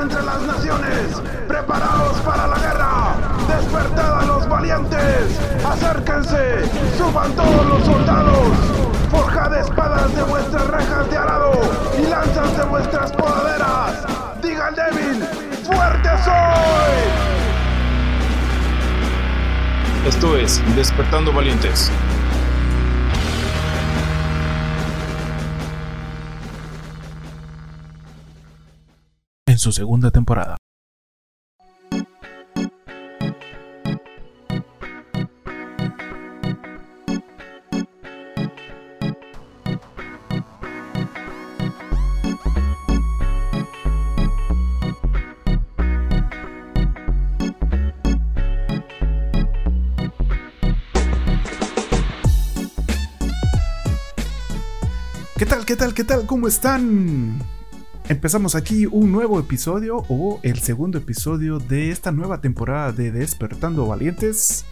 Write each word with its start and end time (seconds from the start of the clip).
entre 0.00 0.22
las 0.22 0.40
naciones. 0.42 1.20
Preparaos 1.46 2.16
para 2.20 2.46
la 2.46 2.56
guerra. 2.56 3.14
Despertad 3.48 4.20
a 4.20 4.24
los 4.24 4.48
valientes. 4.48 5.38
Acérquense. 5.64 6.62
Suban 6.96 7.32
todos 7.32 7.66
los 7.66 7.84
soldados. 7.84 8.48
Forjad 9.10 9.54
espadas 9.58 10.14
de 10.14 10.22
vuestras 10.22 10.66
rejas 10.68 11.10
de 11.10 11.16
arado 11.18 11.52
y 12.02 12.06
lanzas 12.06 12.56
de 12.56 12.64
vuestras 12.64 13.12
podaderas. 13.12 14.06
Diga 14.42 14.68
al 14.68 14.74
débil, 14.74 15.24
fuerte 15.64 16.08
soy. 16.24 17.32
Esto 20.06 20.36
es 20.36 20.62
Despertando 20.74 21.32
Valientes. 21.32 21.90
Su 29.62 29.70
segunda 29.70 30.10
temporada. 30.10 30.56
¿Qué 55.36 55.46
tal, 55.46 55.64
qué 55.64 55.76
tal, 55.76 55.94
qué 55.94 56.02
tal? 56.02 56.26
¿Cómo 56.26 56.48
están? 56.48 57.61
Empezamos 58.08 58.56
aquí 58.56 58.86
un 58.86 59.12
nuevo 59.12 59.38
episodio 59.38 60.04
o 60.08 60.40
el 60.42 60.58
segundo 60.58 60.98
episodio 60.98 61.58
de 61.60 61.90
esta 61.90 62.10
nueva 62.10 62.40
temporada 62.40 62.92
de 62.92 63.12
Despertando 63.12 63.86
Valientes. 63.86 64.64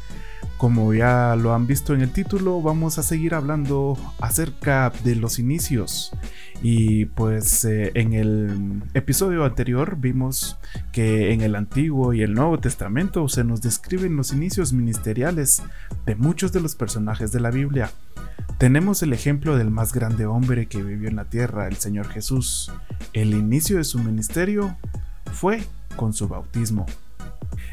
Como 0.59 0.93
ya 0.93 1.37
lo 1.37 1.55
han 1.55 1.67
visto 1.67 1.95
en 1.95 2.03
el 2.03 2.13
título, 2.13 2.61
vamos 2.61 2.99
a 2.99 3.03
seguir 3.03 3.35
hablando 3.35 3.97
acerca 4.21 4.93
de 5.05 5.15
los 5.15 5.39
inicios. 5.39 6.13
Y 6.61 7.07
pues 7.07 7.65
eh, 7.65 7.93
en 7.95 8.13
el 8.13 8.83
episodio 8.95 9.45
anterior 9.45 9.97
vimos 9.97 10.59
que 10.93 11.33
en 11.33 11.41
el 11.41 11.55
Antiguo 11.55 12.13
y 12.13 12.23
el 12.23 12.35
Nuevo 12.35 12.59
Testamento 12.59 13.27
se 13.29 13.45
nos 13.45 13.63
describen 13.63 14.17
los 14.17 14.33
inicios 14.33 14.73
ministeriales 14.73 15.63
de 16.05 16.17
muchos 16.17 16.53
de 16.53 16.61
los 16.61 16.75
personajes 16.75 17.33
de 17.33 17.41
la 17.41 17.51
Biblia. 17.51 17.91
Tenemos 18.61 19.03
el 19.03 19.15
ejemplo 19.15 19.57
del 19.57 19.71
más 19.71 19.95
grande 19.95 20.27
hombre 20.27 20.67
que 20.67 20.83
vivió 20.83 21.09
en 21.09 21.17
la 21.17 21.25
tierra, 21.25 21.67
el 21.67 21.77
Señor 21.77 22.09
Jesús. 22.09 22.71
El 23.15 23.33
inicio 23.33 23.79
de 23.79 23.85
su 23.85 23.99
ministerio 23.99 24.77
fue 25.33 25.63
con 25.97 26.13
su 26.13 26.29
bautismo. 26.29 26.85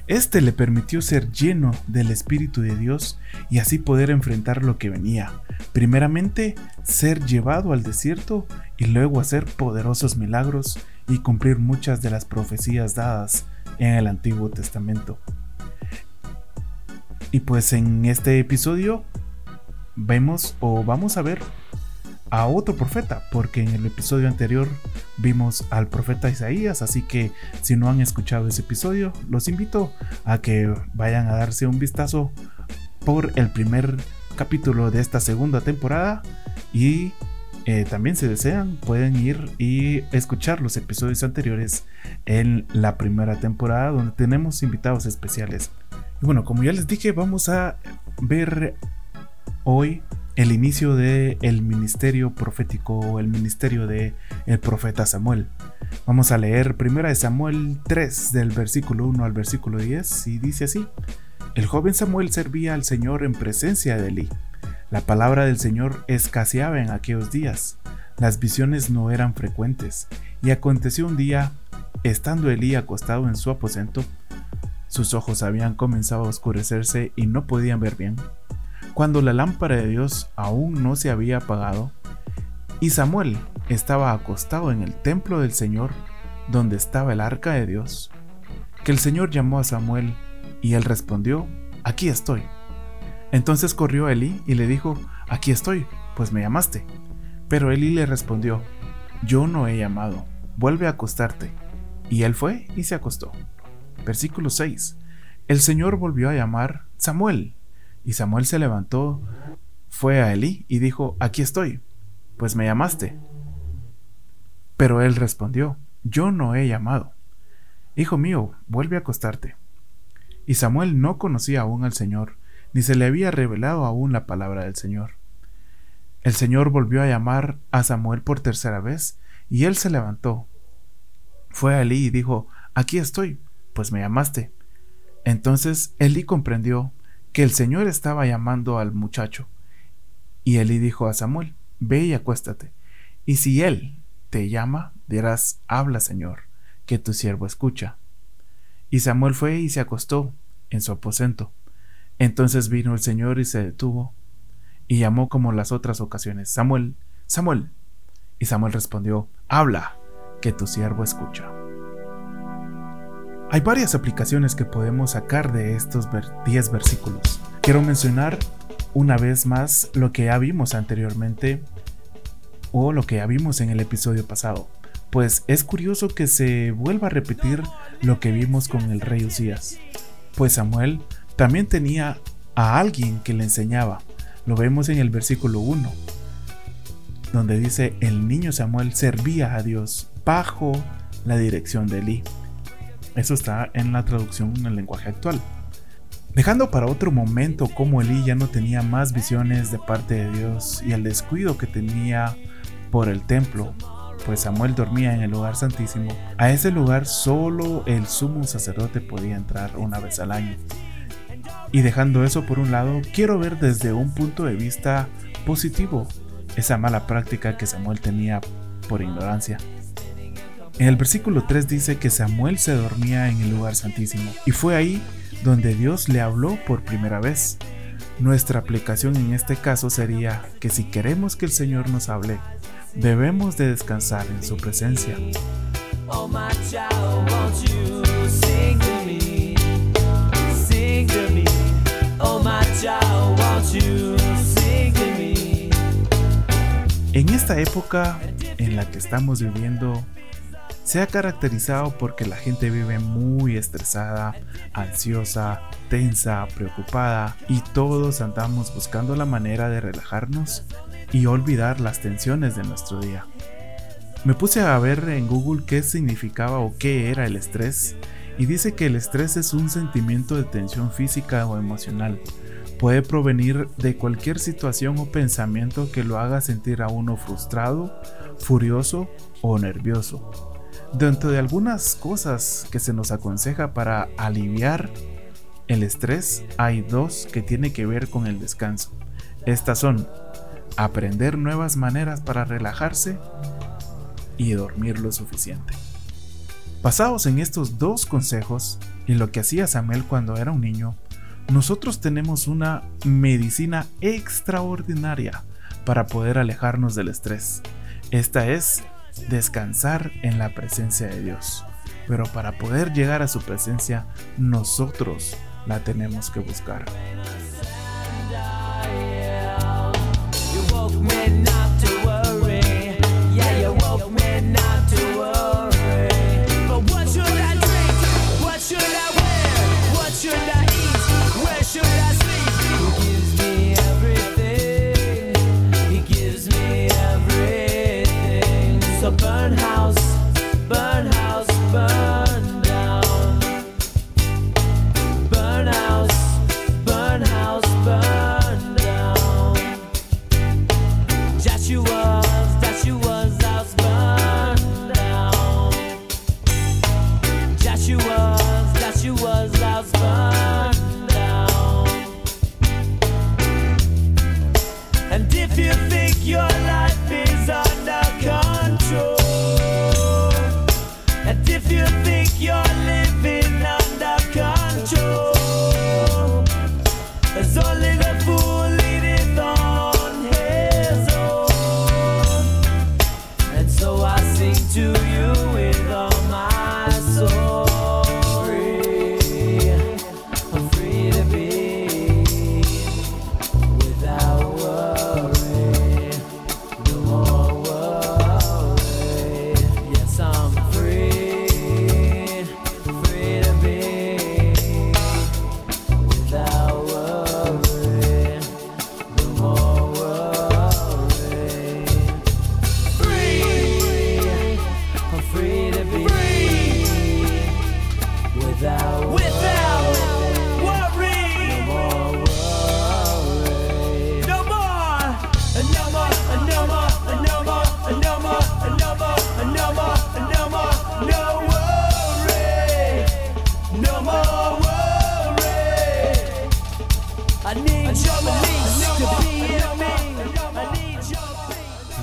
Este 0.07 0.39
le 0.39 0.53
permitió 0.53 1.01
ser 1.01 1.29
lleno 1.33 1.71
del 1.87 2.09
Espíritu 2.09 2.61
de 2.61 2.77
Dios 2.77 3.19
y 3.49 3.57
así 3.57 3.79
poder 3.79 4.09
enfrentar 4.11 4.63
lo 4.63 4.77
que 4.77 4.89
venía. 4.89 5.33
Primeramente, 5.73 6.55
ser 6.83 7.25
llevado 7.25 7.73
al 7.73 7.83
desierto 7.83 8.47
y 8.77 8.85
luego 8.85 9.19
hacer 9.19 9.43
poderosos 9.43 10.15
milagros 10.15 10.79
y 11.09 11.17
cumplir 11.17 11.59
muchas 11.59 12.01
de 12.01 12.11
las 12.11 12.23
profecías 12.23 12.95
dadas 12.95 13.45
en 13.77 13.95
el 13.95 14.07
Antiguo 14.07 14.49
Testamento. 14.49 15.19
Y 17.31 17.41
pues 17.41 17.73
en 17.73 18.05
este 18.05 18.39
episodio 18.39 19.03
vemos 19.97 20.55
o 20.61 20.83
vamos 20.83 21.17
a 21.17 21.21
ver 21.21 21.39
a 22.29 22.45
otro 22.47 22.75
profeta, 22.75 23.23
porque 23.31 23.61
en 23.61 23.69
el 23.69 23.85
episodio 23.85 24.27
anterior 24.27 24.67
vimos 25.17 25.65
al 25.69 25.87
profeta 25.87 26.29
Isaías, 26.29 26.81
así 26.81 27.01
que 27.01 27.31
si 27.61 27.75
no 27.75 27.89
han 27.89 28.01
escuchado 28.01 28.47
ese 28.47 28.61
episodio, 28.61 29.13
los 29.29 29.47
invito 29.47 29.93
a 30.25 30.39
que 30.39 30.73
vayan 30.93 31.27
a 31.27 31.35
darse 31.35 31.67
un 31.67 31.79
vistazo 31.79 32.31
por 33.05 33.31
el 33.35 33.49
primer 33.51 33.97
capítulo 34.35 34.91
de 34.91 34.99
esta 35.01 35.19
segunda 35.19 35.61
temporada 35.61 36.21
y 36.73 37.13
eh, 37.65 37.85
también 37.89 38.15
si 38.15 38.27
desean 38.27 38.77
pueden 38.77 39.15
ir 39.15 39.49
y 39.57 40.03
escuchar 40.15 40.61
los 40.61 40.77
episodios 40.77 41.23
anteriores 41.23 41.85
en 42.25 42.65
la 42.71 42.97
primera 42.97 43.39
temporada 43.39 43.91
donde 43.91 44.11
tenemos 44.11 44.63
invitados 44.63 45.05
especiales. 45.05 45.71
Y 46.21 46.25
bueno, 46.25 46.43
como 46.43 46.63
ya 46.63 46.71
les 46.71 46.87
dije, 46.87 47.11
vamos 47.11 47.49
a 47.49 47.77
ver 48.21 48.75
hoy 49.69 50.01
el 50.37 50.53
inicio 50.53 50.95
del 50.95 51.37
el 51.41 51.61
ministerio 51.61 52.33
profético 52.33 53.19
el 53.19 53.27
ministerio 53.27 53.85
de 53.85 54.13
el 54.45 54.59
profeta 54.59 55.05
Samuel. 55.05 55.49
Vamos 56.05 56.31
a 56.31 56.37
leer 56.37 56.77
primera 56.77 57.09
de 57.09 57.15
Samuel 57.15 57.79
3 57.85 58.31
del 58.31 58.51
versículo 58.51 59.05
1 59.07 59.25
al 59.25 59.33
versículo 59.33 59.79
10 59.79 60.27
y 60.27 60.39
dice 60.39 60.63
así: 60.63 60.87
El 61.53 61.65
joven 61.65 61.93
Samuel 61.93 62.31
servía 62.31 62.75
al 62.75 62.85
Señor 62.85 63.25
en 63.25 63.33
presencia 63.33 63.97
de 63.97 64.07
Elí. 64.07 64.29
La 64.89 65.01
palabra 65.01 65.45
del 65.45 65.59
Señor 65.59 66.05
escaseaba 66.07 66.79
en 66.79 66.89
aquellos 66.89 67.29
días. 67.29 67.77
Las 68.19 68.39
visiones 68.39 68.89
no 68.89 69.11
eran 69.11 69.35
frecuentes 69.35 70.07
y 70.41 70.51
aconteció 70.51 71.07
un 71.07 71.17
día, 71.17 71.51
estando 72.03 72.49
Elí 72.49 72.75
acostado 72.75 73.27
en 73.27 73.35
su 73.35 73.49
aposento, 73.49 74.05
sus 74.87 75.13
ojos 75.13 75.43
habían 75.43 75.73
comenzado 75.73 76.23
a 76.23 76.29
oscurecerse 76.29 77.11
y 77.17 77.25
no 77.25 77.47
podían 77.47 77.81
ver 77.81 77.97
bien 77.97 78.15
cuando 78.97 79.21
la 79.21 79.31
lámpara 79.31 79.75
de 79.75 79.85
Dios 79.85 80.31
aún 80.35 80.81
no 80.81 80.95
se 80.95 81.11
había 81.11 81.37
apagado, 81.37 81.91
y 82.79 82.89
Samuel 82.89 83.37
estaba 83.69 84.11
acostado 84.11 84.71
en 84.71 84.81
el 84.81 84.95
templo 84.95 85.39
del 85.39 85.51
Señor, 85.51 85.91
donde 86.47 86.77
estaba 86.77 87.13
el 87.13 87.21
arca 87.21 87.53
de 87.53 87.67
Dios, 87.67 88.09
que 88.83 88.91
el 88.91 88.97
Señor 88.97 89.29
llamó 89.29 89.59
a 89.59 89.63
Samuel, 89.63 90.15
y 90.63 90.73
él 90.73 90.83
respondió, 90.83 91.45
aquí 91.83 92.09
estoy. 92.09 92.41
Entonces 93.31 93.75
corrió 93.75 94.07
a 94.07 94.13
Elí 94.13 94.41
y 94.47 94.55
le 94.55 94.65
dijo, 94.65 94.99
aquí 95.29 95.51
estoy, 95.51 95.85
pues 96.15 96.31
me 96.31 96.41
llamaste. 96.41 96.83
Pero 97.47 97.71
Elí 97.71 97.91
le 97.91 98.07
respondió, 98.07 98.63
yo 99.21 99.45
no 99.45 99.67
he 99.67 99.77
llamado, 99.77 100.25
vuelve 100.55 100.87
a 100.87 100.91
acostarte. 100.91 101.51
Y 102.09 102.23
él 102.23 102.33
fue 102.33 102.65
y 102.75 102.81
se 102.85 102.95
acostó. 102.95 103.31
Versículo 104.03 104.49
6. 104.49 104.97
El 105.47 105.59
Señor 105.59 105.97
volvió 105.97 106.31
a 106.31 106.33
llamar 106.33 106.87
Samuel. 106.97 107.56
Y 108.07 108.13
Samuel 108.13 108.45
se 108.45 108.57
levantó, 108.57 109.21
fue 109.89 110.21
a 110.21 110.31
Elí 110.31 110.65
y 110.69 110.79
dijo, 110.79 111.17
aquí 111.19 111.41
estoy, 111.41 111.81
pues 112.37 112.55
me 112.55 112.63
llamaste. 112.63 113.19
Pero 114.77 115.01
él 115.01 115.17
respondió, 115.17 115.77
yo 116.03 116.31
no 116.31 116.55
he 116.55 116.69
llamado. 116.69 117.11
Hijo 117.97 118.17
mío, 118.17 118.53
vuelve 118.65 118.95
a 118.95 118.99
acostarte. 118.99 119.57
Y 120.45 120.53
Samuel 120.53 121.01
no 121.01 121.17
conocía 121.17 121.59
aún 121.59 121.83
al 121.83 121.91
Señor, 121.91 122.37
ni 122.71 122.81
se 122.81 122.95
le 122.95 123.03
había 123.03 123.29
revelado 123.29 123.83
aún 123.83 124.13
la 124.13 124.25
palabra 124.25 124.63
del 124.63 124.77
Señor. 124.77 125.15
El 126.21 126.31
Señor 126.31 126.69
volvió 126.69 127.01
a 127.01 127.07
llamar 127.07 127.57
a 127.71 127.83
Samuel 127.83 128.21
por 128.21 128.39
tercera 128.39 128.79
vez, 128.79 129.19
y 129.49 129.65
él 129.65 129.75
se 129.75 129.89
levantó. 129.89 130.47
Fue 131.49 131.75
a 131.75 131.81
Elí 131.81 132.05
y 132.05 132.09
dijo, 132.09 132.47
aquí 132.73 132.99
estoy, 132.99 133.41
pues 133.73 133.91
me 133.91 133.99
llamaste. 133.99 134.53
Entonces 135.25 135.93
Elí 135.99 136.23
comprendió 136.23 136.93
que 137.37 137.43
el 137.43 137.51
Señor 137.51 137.85
estaba 137.85 138.25
llamando 138.25 138.79
al 138.79 138.93
muchacho. 138.93 139.47
Y 140.43 140.57
Elí 140.57 140.79
dijo 140.79 141.05
a 141.05 141.13
Samuel, 141.13 141.53
Ve 141.79 142.03
y 142.03 142.15
acuéstate. 142.15 142.73
Y 143.27 143.35
si 143.35 143.61
él 143.61 144.01
te 144.31 144.49
llama, 144.49 144.93
dirás, 145.05 145.61
Habla, 145.67 145.99
Señor, 145.99 146.45
que 146.87 146.97
tu 146.97 147.13
siervo 147.13 147.45
escucha. 147.45 147.97
Y 148.89 149.01
Samuel 149.01 149.35
fue 149.35 149.59
y 149.59 149.69
se 149.69 149.79
acostó 149.79 150.33
en 150.71 150.81
su 150.81 150.91
aposento. 150.91 151.53
Entonces 152.17 152.69
vino 152.69 152.95
el 152.95 153.01
Señor 153.01 153.37
y 153.37 153.45
se 153.45 153.63
detuvo, 153.63 154.15
y 154.87 154.97
llamó 154.97 155.29
como 155.29 155.51
las 155.51 155.71
otras 155.71 156.01
ocasiones, 156.01 156.49
Samuel, 156.49 156.95
Samuel. 157.27 157.69
Y 158.39 158.45
Samuel 158.45 158.73
respondió, 158.73 159.29
Habla, 159.47 159.95
que 160.41 160.53
tu 160.53 160.65
siervo 160.65 161.03
escucha. 161.03 161.56
Hay 163.49 163.61
varias 163.61 163.95
aplicaciones 163.95 164.55
que 164.55 164.65
podemos 164.65 165.11
sacar 165.11 165.53
de 165.53 165.77
estos 165.77 166.09
10 166.45 166.71
versículos. 166.71 167.39
Quiero 167.61 167.81
mencionar 167.81 168.37
una 168.93 169.15
vez 169.15 169.45
más 169.45 169.89
lo 169.93 170.11
que 170.11 170.25
ya 170.25 170.37
vimos 170.37 170.75
anteriormente 170.75 171.63
o 172.73 172.91
lo 172.91 173.03
que 173.03 173.15
ya 173.15 173.25
vimos 173.25 173.61
en 173.61 173.69
el 173.69 173.79
episodio 173.79 174.27
pasado, 174.27 174.67
pues 175.11 175.45
es 175.47 175.63
curioso 175.63 176.09
que 176.09 176.27
se 176.27 176.71
vuelva 176.71 177.07
a 177.07 177.09
repetir 177.09 177.63
lo 178.01 178.19
que 178.19 178.33
vimos 178.33 178.67
con 178.67 178.91
el 178.91 178.99
rey 178.99 179.23
Usías, 179.23 179.77
pues 180.35 180.53
Samuel 180.53 180.99
también 181.37 181.67
tenía 181.67 182.17
a 182.55 182.79
alguien 182.79 183.19
que 183.19 183.33
le 183.33 183.45
enseñaba. 183.45 183.99
Lo 184.45 184.55
vemos 184.55 184.89
en 184.89 184.97
el 184.97 185.09
versículo 185.09 185.61
1, 185.61 185.89
donde 187.31 187.57
dice, 187.59 187.95
el 188.01 188.27
niño 188.27 188.51
Samuel 188.51 188.93
servía 188.93 189.55
a 189.55 189.63
Dios 189.63 190.09
bajo 190.25 190.73
la 191.23 191.37
dirección 191.37 191.87
de 191.87 191.99
Elí. 191.99 192.23
Eso 193.17 193.33
está 193.33 193.71
en 193.73 193.91
la 193.91 194.05
traducción 194.05 194.53
en 194.57 194.67
el 194.67 194.75
lenguaje 194.75 195.09
actual. 195.09 195.41
Dejando 196.35 196.69
para 196.69 196.85
otro 196.85 197.11
momento 197.11 197.67
cómo 197.67 197.99
Elí 197.99 198.23
ya 198.23 198.35
no 198.35 198.47
tenía 198.47 198.83
más 198.83 199.11
visiones 199.11 199.71
de 199.71 199.79
parte 199.79 200.13
de 200.13 200.31
Dios 200.37 200.83
y 200.85 200.91
el 200.91 201.01
descuido 201.03 201.57
que 201.57 201.65
tenía 201.65 202.37
por 202.91 203.09
el 203.09 203.23
templo, 203.23 203.73
pues 204.23 204.41
Samuel 204.41 204.75
dormía 204.75 205.15
en 205.15 205.23
el 205.23 205.31
lugar 205.31 205.55
santísimo, 205.55 206.15
a 206.37 206.51
ese 206.51 206.69
lugar 206.69 207.07
solo 207.07 207.83
el 207.87 208.05
sumo 208.05 208.43
sacerdote 208.43 209.01
podía 209.01 209.35
entrar 209.35 209.77
una 209.77 209.99
vez 209.99 210.19
al 210.19 210.31
año. 210.31 210.55
Y 211.71 211.81
dejando 211.81 212.23
eso 212.23 212.45
por 212.45 212.59
un 212.59 212.69
lado, 212.69 213.01
quiero 213.15 213.39
ver 213.39 213.59
desde 213.59 213.93
un 213.93 214.13
punto 214.13 214.45
de 214.45 214.53
vista 214.53 215.09
positivo 215.43 216.07
esa 216.55 216.77
mala 216.77 217.07
práctica 217.07 217.57
que 217.57 217.65
Samuel 217.65 217.99
tenía 217.99 218.41
por 218.87 219.01
ignorancia. 219.01 219.57
En 220.79 220.87
el 220.87 220.95
versículo 220.95 221.43
3 221.43 221.67
dice 221.67 221.97
que 221.97 222.11
Samuel 222.11 222.59
se 222.59 222.73
dormía 222.73 223.29
en 223.29 223.41
el 223.41 223.49
lugar 223.49 223.75
santísimo 223.75 224.31
y 224.45 224.51
fue 224.51 224.75
ahí 224.75 225.01
donde 225.43 225.73
Dios 225.73 226.07
le 226.07 226.21
habló 226.21 226.55
por 226.67 226.83
primera 226.83 227.19
vez. 227.19 227.57
Nuestra 228.19 228.59
aplicación 228.59 229.15
en 229.15 229.33
este 229.33 229.55
caso 229.55 229.89
sería 229.89 230.45
que 230.59 230.69
si 230.69 230.83
queremos 230.83 231.35
que 231.35 231.45
el 231.45 231.51
Señor 231.51 231.89
nos 231.89 232.09
hable, 232.09 232.39
debemos 232.93 233.57
de 233.57 233.69
descansar 233.69 234.27
en 234.27 234.43
su 234.43 234.55
presencia. 234.57 235.15
En 247.13 247.29
esta 247.29 247.59
época 247.59 248.19
en 248.59 248.75
la 248.75 248.91
que 248.91 248.99
estamos 248.99 249.41
viviendo, 249.41 250.03
se 250.87 251.01
ha 251.01 251.07
caracterizado 251.07 251.97
porque 251.97 252.25
la 252.25 252.37
gente 252.37 252.69
vive 252.69 252.97
muy 252.97 253.57
estresada, 253.57 254.33
ansiosa, 254.71 255.59
tensa, 255.89 256.47
preocupada 256.55 257.35
y 257.49 257.59
todos 257.73 258.21
andamos 258.21 258.73
buscando 258.73 259.13
la 259.17 259.25
manera 259.25 259.67
de 259.67 259.81
relajarnos 259.81 260.63
y 261.11 261.25
olvidar 261.25 261.81
las 261.81 261.99
tensiones 261.99 262.55
de 262.55 262.63
nuestro 262.63 263.01
día. 263.01 263.25
Me 264.23 264.33
puse 264.33 264.61
a 264.61 264.79
ver 264.79 265.09
en 265.09 265.27
Google 265.27 265.65
qué 265.65 265.83
significaba 265.83 266.59
o 266.59 266.77
qué 266.77 267.11
era 267.11 267.25
el 267.25 267.35
estrés 267.35 267.97
y 268.37 268.45
dice 268.45 268.73
que 268.73 268.85
el 268.85 268.95
estrés 268.95 269.35
es 269.35 269.53
un 269.53 269.69
sentimiento 269.69 270.37
de 270.37 270.45
tensión 270.45 270.93
física 270.93 271.45
o 271.47 271.57
emocional. 271.57 272.21
Puede 272.79 273.01
provenir 273.01 273.67
de 273.77 273.97
cualquier 273.97 274.39
situación 274.39 274.97
o 274.99 275.11
pensamiento 275.11 275.91
que 275.91 276.05
lo 276.05 276.17
haga 276.17 276.39
sentir 276.39 276.81
a 276.81 276.87
uno 276.87 277.17
frustrado, 277.17 277.93
furioso 278.37 279.09
o 279.41 279.59
nervioso. 279.59 280.56
Dentro 280.93 281.31
de 281.31 281.37
algunas 281.37 281.95
cosas 281.95 282.65
que 282.71 282.79
se 282.79 282.93
nos 282.93 283.11
aconseja 283.11 283.73
para 283.73 284.09
aliviar 284.17 284.89
el 285.67 285.83
estrés, 285.83 286.43
hay 286.57 286.81
dos 286.81 287.27
que 287.31 287.41
tienen 287.41 287.73
que 287.73 287.85
ver 287.85 288.09
con 288.09 288.25
el 288.25 288.39
descanso. 288.39 288.91
Estas 289.45 289.79
son 289.79 290.07
aprender 290.77 291.37
nuevas 291.37 291.75
maneras 291.75 292.21
para 292.21 292.45
relajarse 292.45 293.17
y 294.37 294.51
dormir 294.53 294.99
lo 294.99 295.11
suficiente. 295.11 295.73
Basados 296.81 297.25
en 297.25 297.39
estos 297.39 297.79
dos 297.79 298.05
consejos 298.05 298.79
y 299.07 299.15
lo 299.15 299.31
que 299.31 299.41
hacía 299.41 299.67
Samuel 299.67 300.05
cuando 300.05 300.37
era 300.37 300.51
un 300.51 300.61
niño, 300.61 300.95
nosotros 301.51 302.01
tenemos 302.01 302.47
una 302.47 302.83
medicina 303.05 303.87
extraordinaria 303.99 305.43
para 305.85 306.07
poder 306.07 306.37
alejarnos 306.37 306.95
del 306.95 307.07
estrés. 307.07 307.61
Esta 308.11 308.47
es 308.47 308.83
descansar 309.29 310.11
en 310.21 310.39
la 310.39 310.53
presencia 310.53 311.07
de 311.07 311.21
Dios. 311.21 311.65
Pero 312.07 312.25
para 312.25 312.57
poder 312.57 312.93
llegar 312.93 313.21
a 313.21 313.27
su 313.27 313.41
presencia, 313.41 314.05
nosotros 314.37 315.35
la 315.65 315.79
tenemos 315.83 316.29
que 316.29 316.39
buscar. 316.39 316.85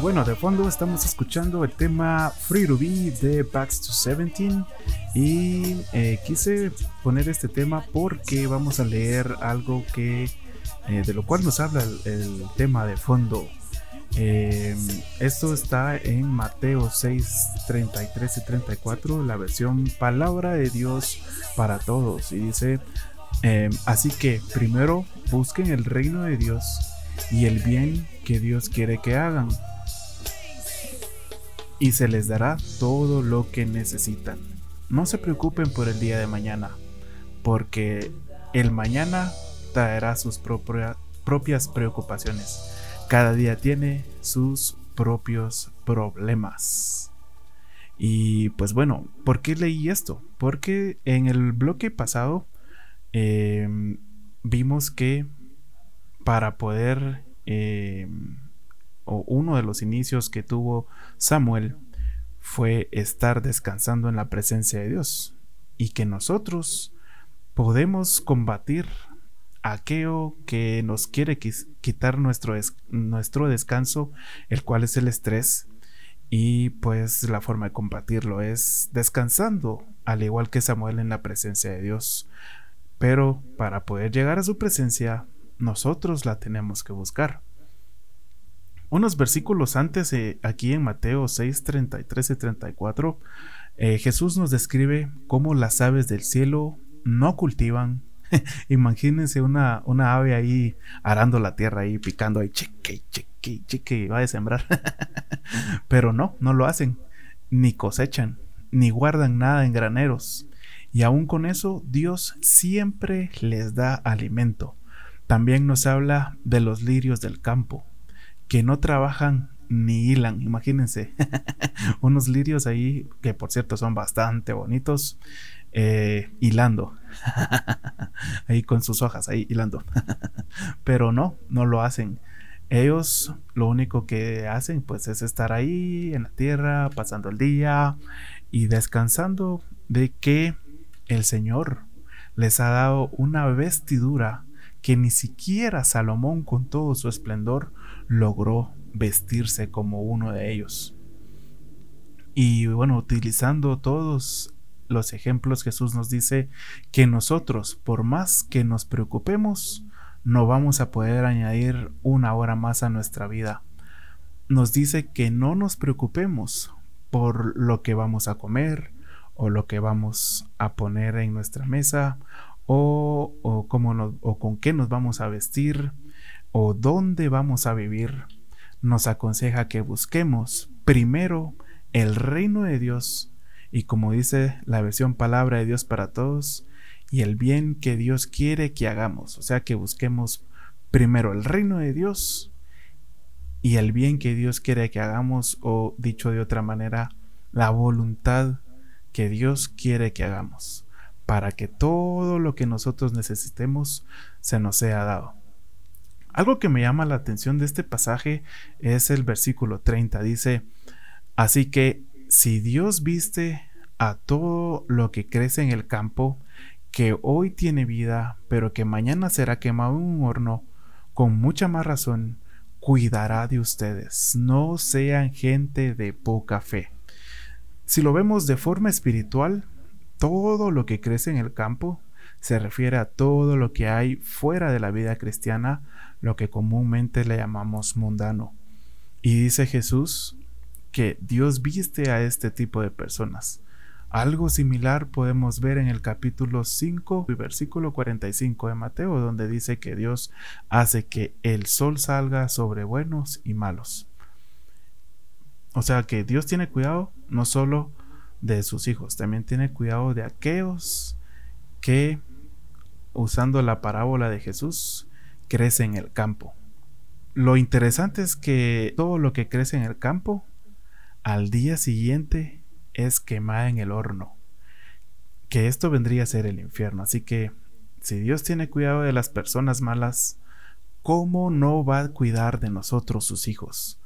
Bueno, 0.04 0.23
de 0.23 0.34
fondo 0.34 0.68
estamos 0.68 1.06
escuchando 1.06 1.64
el 1.64 1.70
tema 1.70 2.28
Free 2.28 2.66
to 2.66 2.76
de 2.76 3.42
Backs 3.42 3.80
to 3.80 3.90
17 3.90 4.62
y 5.14 5.80
eh, 5.94 6.20
quise 6.26 6.73
poner 7.02 7.26
este 7.30 7.49
tema 7.49 7.87
porque 7.90 8.46
vamos 8.46 8.80
a 8.80 8.84
leer 8.84 9.34
algo 9.40 9.82
que 9.94 10.25
eh, 10.88 11.02
de 11.06 11.14
lo 11.14 11.25
cual 11.25 11.42
nos 11.42 11.58
habla 11.58 11.82
el, 12.04 12.44
tema 12.54 12.84
de 12.84 12.99
fondo. 12.99 13.49
Eh, 14.16 14.76
esto 15.20 15.54
está 15.54 15.96
en 15.96 16.26
Mateo 16.26 16.90
6, 16.90 17.64
33 17.66 18.37
y 18.37 18.44
34, 18.44 19.25
la 19.25 19.38
versión 19.38 19.90
Palabra 19.99 20.52
de 20.52 20.68
Dios 20.68 21.18
para 21.56 21.78
todos. 21.78 22.30
Y 22.30 22.40
dice, 22.40 22.78
así 23.87 24.11
que 24.11 24.42
primero 24.52 25.06
busquen 25.30 25.68
el 25.68 25.87
reino 25.87 26.25
de 26.25 26.37
Dios 26.37 26.62
y 27.30 27.46
el 27.46 27.61
bien 27.61 28.06
que 28.26 28.38
Dios 28.38 28.68
quiere 28.68 28.99
que 28.99 29.16
hagan 29.16 29.49
y 31.85 31.93
se 31.93 32.09
les 32.09 32.29
dará 32.29 32.57
todo 32.81 33.21
lo 33.21 33.50
que 33.50 33.67
necesitan. 33.67 34.38
No 34.88 35.05
se 35.05 35.19
preocupen 35.19 35.71
por 35.71 35.87
el 35.87 36.00
día 36.00 36.19
de 36.19 36.26
mañana, 36.26 36.71
porque 37.43 38.11
el 38.55 38.71
mañana 38.71 39.31
traerá 39.75 40.17
sus 40.17 40.38
propias 40.38 41.69
preocupaciones. 41.69 42.59
Cada 43.11 43.35
día 43.35 43.59
tiene 43.59 44.03
sus 44.23 44.79
propios 44.95 45.73
problemas. 45.85 47.11
Y 47.99 48.49
pues 48.49 48.73
bueno, 48.73 49.07
¿por 49.23 49.43
qué 49.43 49.55
leí 49.55 49.91
esto? 49.91 50.23
Porque 50.38 50.97
en 51.05 51.26
el 51.26 51.53
bloque 51.53 51.91
pasado 51.91 52.47
em, 53.12 53.99
vimos 54.43 54.91
que 54.91 55.26
para 56.25 56.57
poder 56.57 57.25
em, 57.45 58.38
o 59.04 59.25
uno 59.26 59.56
de 59.56 59.62
los 59.62 59.82
inicios 59.82 60.30
que 60.30 60.42
tuvo 60.42 60.87
Samuel 61.16 61.76
fue 62.40 62.88
estar 62.92 63.42
descansando 63.42 64.08
en 64.08 64.16
la 64.16 64.28
presencia 64.28 64.80
de 64.80 64.90
Dios 64.90 65.34
y 65.76 65.90
que 65.90 66.06
nosotros 66.06 66.92
podemos 67.54 68.20
combatir 68.20 68.87
aquello 69.62 70.37
que 70.44 70.82
nos 70.84 71.06
quiere 71.06 71.38
quitar 71.38 72.18
nuestro, 72.18 72.54
nuestro 72.90 73.49
descanso, 73.49 74.12
el 74.50 74.62
cual 74.62 74.84
es 74.84 74.96
el 74.96 75.08
estrés. 75.08 75.68
Y 76.28 76.70
pues 76.70 77.28
la 77.28 77.40
forma 77.40 77.66
de 77.66 77.73
combatirlo 77.73 78.42
es 78.42 78.90
descansando, 78.92 79.84
al 80.04 80.23
igual 80.23 80.50
que 80.50 80.61
Samuel 80.61 80.99
en 80.99 81.08
la 81.08 81.23
presencia 81.23 81.70
de 81.70 81.80
Dios. 81.80 82.28
Pero 82.99 83.42
para 83.56 83.84
poder 83.84 84.11
llegar 84.11 84.38
a 84.38 84.42
su 84.42 84.58
presencia, 84.58 85.26
nosotros 85.58 86.26
la 86.26 86.38
tenemos 86.38 86.84
que 86.84 86.92
buscar. 86.92 87.40
Unos 88.91 89.17
versículos 89.17 89.76
antes, 89.76 90.12
eh, 90.12 90.38
aquí 90.43 90.73
en 90.73 90.83
Mateo 90.83 91.26
6, 91.26 91.64
33 91.64 92.31
y 92.31 92.37
34, 92.37 93.19
eh, 93.76 93.99
Jesús 93.99 94.38
nos 94.38 94.50
describe 94.50 95.11
cómo 95.26 95.55
las 95.55 95.81
aves 95.81 96.07
del 96.07 96.23
cielo 96.23 96.79
no 97.05 97.37
cultivan. 97.37 98.03
Imagínense 98.69 99.41
una, 99.41 99.83
una 99.85 100.14
ave 100.14 100.35
ahí 100.35 100.76
arando 101.03 101.41
la 101.41 101.57
tierra 101.57 101.83
ahí, 101.83 101.99
picando 101.99 102.41
ahí, 102.41 102.50
chique, 102.50 103.03
chique, 103.11 103.62
chique, 103.67 104.09
va 104.09 104.21
a 104.21 104.26
sembrar. 104.26 104.64
Pero 105.88 106.12
no, 106.12 106.37
no 106.41 106.53
lo 106.53 106.67
hacen, 106.67 106.99
ni 107.50 107.73
cosechan, 107.73 108.38
ni 108.71 108.91
guardan 108.91 109.38
nada 109.38 109.67
en 109.67 109.73
graneros. 109.73 110.47
Y 110.93 111.03
aún 111.03 111.26
con 111.26 111.45
eso, 111.45 111.83
Dios 111.87 112.37
siempre 112.41 113.31
les 113.41 113.75
da 113.75 113.95
alimento. 113.95 114.76
También 115.26 115.67
nos 115.67 115.87
habla 115.87 116.37
de 116.45 116.61
los 116.61 116.83
lirios 116.83 117.21
del 117.21 117.41
campo, 117.41 117.85
que 118.54 118.62
no 118.62 118.78
trabajan 118.78 119.50
ni 119.68 120.12
hilan, 120.12 120.40
imagínense. 120.40 121.12
Unos 122.00 122.28
lirios 122.28 122.68
ahí, 122.68 123.08
que 123.20 123.34
por 123.34 123.50
cierto 123.50 123.76
son 123.76 123.96
bastante 123.96 124.52
bonitos, 124.52 125.18
eh, 125.73 126.30
hilando. 126.38 126.94
ahí 128.46 128.62
con 128.62 128.80
sus 128.80 129.02
hojas, 129.02 129.28
ahí 129.28 129.44
hilando. 129.50 129.82
Pero 130.84 131.11
no, 131.11 131.37
no 131.49 131.66
lo 131.66 131.82
hacen. 131.82 132.20
Ellos 132.70 133.34
lo 133.54 133.66
único 133.66 134.06
que 134.06 134.46
hacen 134.46 134.82
pues 134.82 135.08
es 135.08 135.23
estar 135.23 135.52
ahí 135.52 136.14
en 136.14 136.23
la 136.23 136.30
tierra, 136.30 136.90
pasando 136.94 137.30
el 137.30 137.38
día 137.38 137.96
y 138.52 138.68
descansando 138.68 139.64
de 139.88 140.12
que 140.12 140.54
el 141.06 141.25
Señor 141.25 141.80
les 142.37 142.61
ha 142.61 142.68
dado 142.68 143.08
una 143.08 143.46
vestidura 143.46 144.44
que 144.80 144.96
ni 144.96 145.11
siquiera 145.11 145.82
Salomón 145.82 146.44
con 146.44 146.66
todo 146.66 146.94
su 146.94 147.08
esplendor 147.08 147.73
logró 148.08 148.73
vestirse 148.92 149.70
como 149.70 150.02
uno 150.02 150.32
de 150.32 150.52
ellos. 150.52 150.96
Y 152.34 152.66
bueno, 152.66 152.96
utilizando 152.96 153.78
todos 153.78 154.54
los 154.88 155.12
ejemplos, 155.12 155.62
Jesús 155.62 155.94
nos 155.94 156.11
dice 156.11 156.49
que 156.90 157.06
nosotros, 157.06 157.76
por 157.76 158.02
más 158.02 158.42
que 158.44 158.64
nos 158.64 158.84
preocupemos, 158.84 159.84
no 160.25 160.46
vamos 160.46 160.80
a 160.80 160.90
poder 160.90 161.25
añadir 161.26 161.92
una 162.02 162.34
hora 162.34 162.56
más 162.56 162.82
a 162.82 162.88
nuestra 162.88 163.28
vida. 163.28 163.62
Nos 164.49 164.73
dice 164.73 165.06
que 165.06 165.30
no 165.30 165.54
nos 165.54 165.76
preocupemos 165.76 166.75
por 167.11 167.56
lo 167.56 167.82
que 167.82 167.94
vamos 167.94 168.26
a 168.28 168.37
comer 168.37 168.92
o 169.34 169.50
lo 169.50 169.66
que 169.66 169.78
vamos 169.78 170.49
a 170.58 170.75
poner 170.75 171.16
en 171.16 171.34
nuestra 171.34 171.66
mesa 171.66 172.18
o, 172.66 173.34
o, 173.42 173.68
cómo 173.68 174.16
o 174.20 174.38
con 174.38 174.56
qué 174.56 174.73
nos 174.73 174.88
vamos 174.88 175.20
a 175.20 175.28
vestir 175.28 175.92
o 176.56 176.73
dónde 176.73 177.28
vamos 177.28 177.66
a 177.66 177.75
vivir, 177.75 178.26
nos 178.80 179.08
aconseja 179.08 179.66
que 179.66 179.80
busquemos 179.80 180.70
primero 180.84 181.52
el 181.92 182.14
reino 182.14 182.62
de 182.62 182.78
Dios 182.78 183.32
y 183.73 183.82
como 183.82 184.12
dice 184.12 184.61
la 184.64 184.80
versión 184.80 185.14
palabra 185.14 185.58
de 185.58 185.66
Dios 185.66 185.84
para 185.84 186.12
todos, 186.12 186.64
y 187.11 187.23
el 187.23 187.34
bien 187.34 187.75
que 187.75 187.96
Dios 187.96 188.28
quiere 188.28 188.73
que 188.73 188.87
hagamos. 188.87 189.37
O 189.37 189.42
sea 189.42 189.64
que 189.64 189.75
busquemos 189.75 190.44
primero 190.92 191.32
el 191.32 191.42
reino 191.42 191.78
de 191.78 191.92
Dios 191.92 192.52
y 193.61 193.75
el 193.78 193.90
bien 193.90 194.20
que 194.20 194.37
Dios 194.37 194.61
quiere 194.61 194.92
que 194.92 195.00
hagamos, 195.00 195.58
o 195.61 195.96
dicho 195.99 196.30
de 196.30 196.38
otra 196.38 196.62
manera, 196.62 197.11
la 197.50 197.70
voluntad 197.70 198.61
que 199.11 199.28
Dios 199.28 199.68
quiere 199.68 200.12
que 200.12 200.23
hagamos, 200.23 200.87
para 201.26 201.50
que 201.50 201.66
todo 201.66 202.38
lo 202.38 202.54
que 202.54 202.66
nosotros 202.66 203.12
necesitemos 203.12 204.06
se 204.40 204.61
nos 204.61 204.76
sea 204.76 205.02
dado. 205.02 205.43
Algo 206.35 206.59
que 206.59 206.69
me 206.69 206.81
llama 206.81 207.05
la 207.05 207.14
atención 207.14 207.59
de 207.59 207.64
este 207.64 207.85
pasaje 207.85 208.43
es 208.81 209.09
el 209.11 209.23
versículo 209.23 209.79
30. 209.79 210.21
Dice, 210.25 210.62
así 211.37 211.67
que 211.67 212.03
si 212.29 212.59
Dios 212.59 213.05
viste 213.05 213.62
a 213.99 214.17
todo 214.17 214.85
lo 214.88 215.12
que 215.12 215.29
crece 215.29 215.62
en 215.62 215.71
el 215.71 215.87
campo, 215.87 216.41
que 216.91 217.17
hoy 217.23 217.50
tiene 217.50 217.85
vida, 217.85 218.38
pero 218.49 218.73
que 218.73 218.85
mañana 218.85 219.31
será 219.31 219.61
quemado 219.61 219.97
en 219.97 220.03
un 220.03 220.25
horno, 220.25 220.64
con 221.12 221.38
mucha 221.38 221.69
más 221.69 221.87
razón, 221.87 222.38
cuidará 222.81 223.47
de 223.47 223.61
ustedes. 223.61 224.35
No 224.35 224.76
sean 224.76 225.33
gente 225.33 225.95
de 225.95 226.12
poca 226.12 226.61
fe. 226.61 226.91
Si 227.85 228.03
lo 228.03 228.12
vemos 228.12 228.49
de 228.49 228.57
forma 228.57 228.91
espiritual, 228.91 229.67
todo 230.19 230.73
lo 230.73 230.85
que 230.85 231.00
crece 231.00 231.31
en 231.31 231.37
el 231.37 231.55
campo 231.55 232.00
se 232.44 232.58
refiere 232.58 232.98
a 232.98 233.06
todo 233.06 233.56
lo 233.56 233.72
que 233.72 233.88
hay 233.88 234.16
fuera 234.16 234.70
de 234.70 234.78
la 234.78 234.90
vida 234.90 235.16
cristiana, 235.16 235.80
lo 236.20 236.36
que 236.36 236.50
comúnmente 236.50 237.24
le 237.24 237.38
llamamos 237.38 237.96
mundano. 237.96 238.52
Y 239.22 239.40
dice 239.40 239.64
Jesús 239.64 240.36
que 240.92 241.16
Dios 241.22 241.62
viste 241.62 242.10
a 242.10 242.20
este 242.20 242.50
tipo 242.50 242.82
de 242.82 242.90
personas. 242.90 243.62
Algo 244.10 244.50
similar 244.50 245.06
podemos 245.06 245.60
ver 245.60 245.78
en 245.78 245.88
el 245.88 246.02
capítulo 246.02 246.64
5 246.64 247.24
y 247.30 247.32
versículo 247.32 247.94
45 247.94 248.68
de 248.68 248.74
Mateo, 248.74 249.20
donde 249.20 249.48
dice 249.48 249.78
que 249.78 249.96
Dios 249.96 250.30
hace 250.68 251.06
que 251.06 251.34
el 251.44 251.64
sol 251.64 251.96
salga 251.96 252.50
sobre 252.50 252.84
buenos 252.84 253.40
y 253.42 253.54
malos. 253.54 254.06
O 255.72 255.80
sea 255.80 256.02
que 256.02 256.24
Dios 256.24 256.44
tiene 256.44 256.68
cuidado 256.68 257.10
no 257.30 257.46
solo 257.46 257.90
de 258.42 258.62
sus 258.64 258.86
hijos, 258.86 259.16
también 259.16 259.44
tiene 259.44 259.70
cuidado 259.70 260.12
de 260.12 260.24
aquellos 260.24 261.16
que, 261.80 262.18
usando 263.14 263.62
la 263.62 263.80
parábola 263.80 264.28
de 264.28 264.40
Jesús, 264.40 265.09
crece 265.49 265.85
en 265.85 265.97
el 265.97 266.12
campo. 266.12 266.54
Lo 267.33 267.56
interesante 267.56 268.23
es 268.23 268.37
que 268.37 268.92
todo 268.97 269.18
lo 269.18 269.33
que 269.33 269.49
crece 269.49 269.76
en 269.76 269.85
el 269.85 269.99
campo, 269.99 270.44
al 271.23 271.50
día 271.50 271.76
siguiente 271.76 272.62
es 272.92 273.21
quemada 273.21 273.68
en 273.68 273.78
el 273.78 273.90
horno. 273.90 274.37
Que 275.49 275.68
esto 275.68 275.90
vendría 275.90 276.25
a 276.25 276.26
ser 276.26 276.47
el 276.47 276.61
infierno. 276.61 277.02
Así 277.02 277.23
que, 277.23 277.52
si 278.00 278.21
Dios 278.21 278.42
tiene 278.42 278.68
cuidado 278.68 279.02
de 279.02 279.12
las 279.12 279.28
personas 279.28 279.80
malas, 279.80 280.38
¿cómo 281.02 281.50
no 281.50 281.85
va 281.85 282.00
a 282.00 282.09
cuidar 282.09 282.61
de 282.61 282.71
nosotros, 282.71 283.25
sus 283.25 283.49
hijos? 283.49 284.00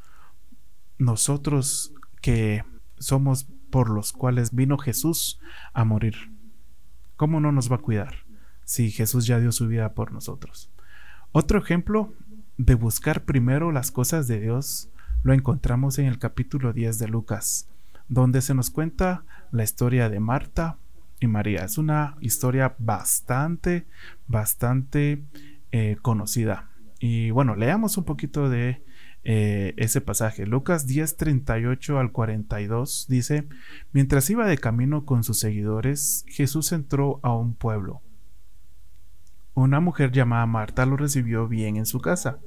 Nosotros 0.99 1.93
que 2.21 2.65
somos 2.99 3.49
por 3.71 3.91
los 3.91 4.13
cuales 4.13 4.55
vino 4.55 4.79
Jesús 4.79 5.41
a 5.73 5.85
morir. 5.85 6.33
¿Cómo 7.17 7.41
no 7.41 7.53
nos 7.53 7.71
va 7.71 7.77
a 7.77 7.81
cuidar 7.81 8.28
si 8.69 8.91
Jesús 8.91 9.27
ya 9.27 9.41
dio 9.41 9.51
su 9.51 9.67
vida 9.67 9.95
por 9.95 10.13
nosotros? 10.13 10.71
Otro 11.33 11.59
ejemplo 11.59 12.13
de 12.59 12.75
buscar 12.75 13.25
primero 13.25 13.73
las 13.73 13.91
cosas 13.91 14.29
de 14.29 14.41
Dios 14.41 14.91
lo 15.23 15.33
encontramos 15.33 15.99
en 15.99 16.05
el 16.05 16.19
capítulo 16.19 16.75
10 16.75 16.99
de 16.99 17.09
Lucas, 17.09 17.71
donde 18.09 18.43
se 18.43 18.55
nos 18.55 18.69
cuenta 18.69 19.25
la 19.53 19.65
historia 19.65 20.11
de 20.11 20.21
Marta 20.21 20.77
y 21.19 21.29
María. 21.29 21.65
Es 21.65 21.79
una 21.79 22.19
historia 22.21 22.77
bastante, 22.79 23.87
bastante 24.27 25.25
eh, 25.73 25.97
conocida. 26.03 26.69
Y 27.01 27.31
bueno, 27.31 27.57
leamos 27.57 27.97
un 27.97 28.05
poquito 28.05 28.51
de 28.51 28.85
eh, 29.25 29.73
ese 29.79 30.03
pasaje. 30.03 30.45
Lucas 30.45 30.87
10, 30.87 31.17
38 31.17 31.99
al 31.99 32.13
42 32.13 33.07
dice, 33.09 33.49
mientras 33.93 34.29
iba 34.29 34.47
de 34.47 34.59
camino 34.59 35.07
con 35.07 35.25
sus 35.25 35.39
seguidores, 35.39 36.27
Jesús 36.29 36.73
entró 36.73 37.19
a 37.23 37.35
un 37.35 37.55
pueblo 37.55 38.03
una 39.59 39.81
mujer 39.81 40.13
llamada 40.13 40.47
Marta 40.47 40.87
lo 40.87 40.97
recibió 40.97 41.49
bien 41.49 41.77
en 41.77 41.87
su 41.87 42.01
casa. 42.01 42.39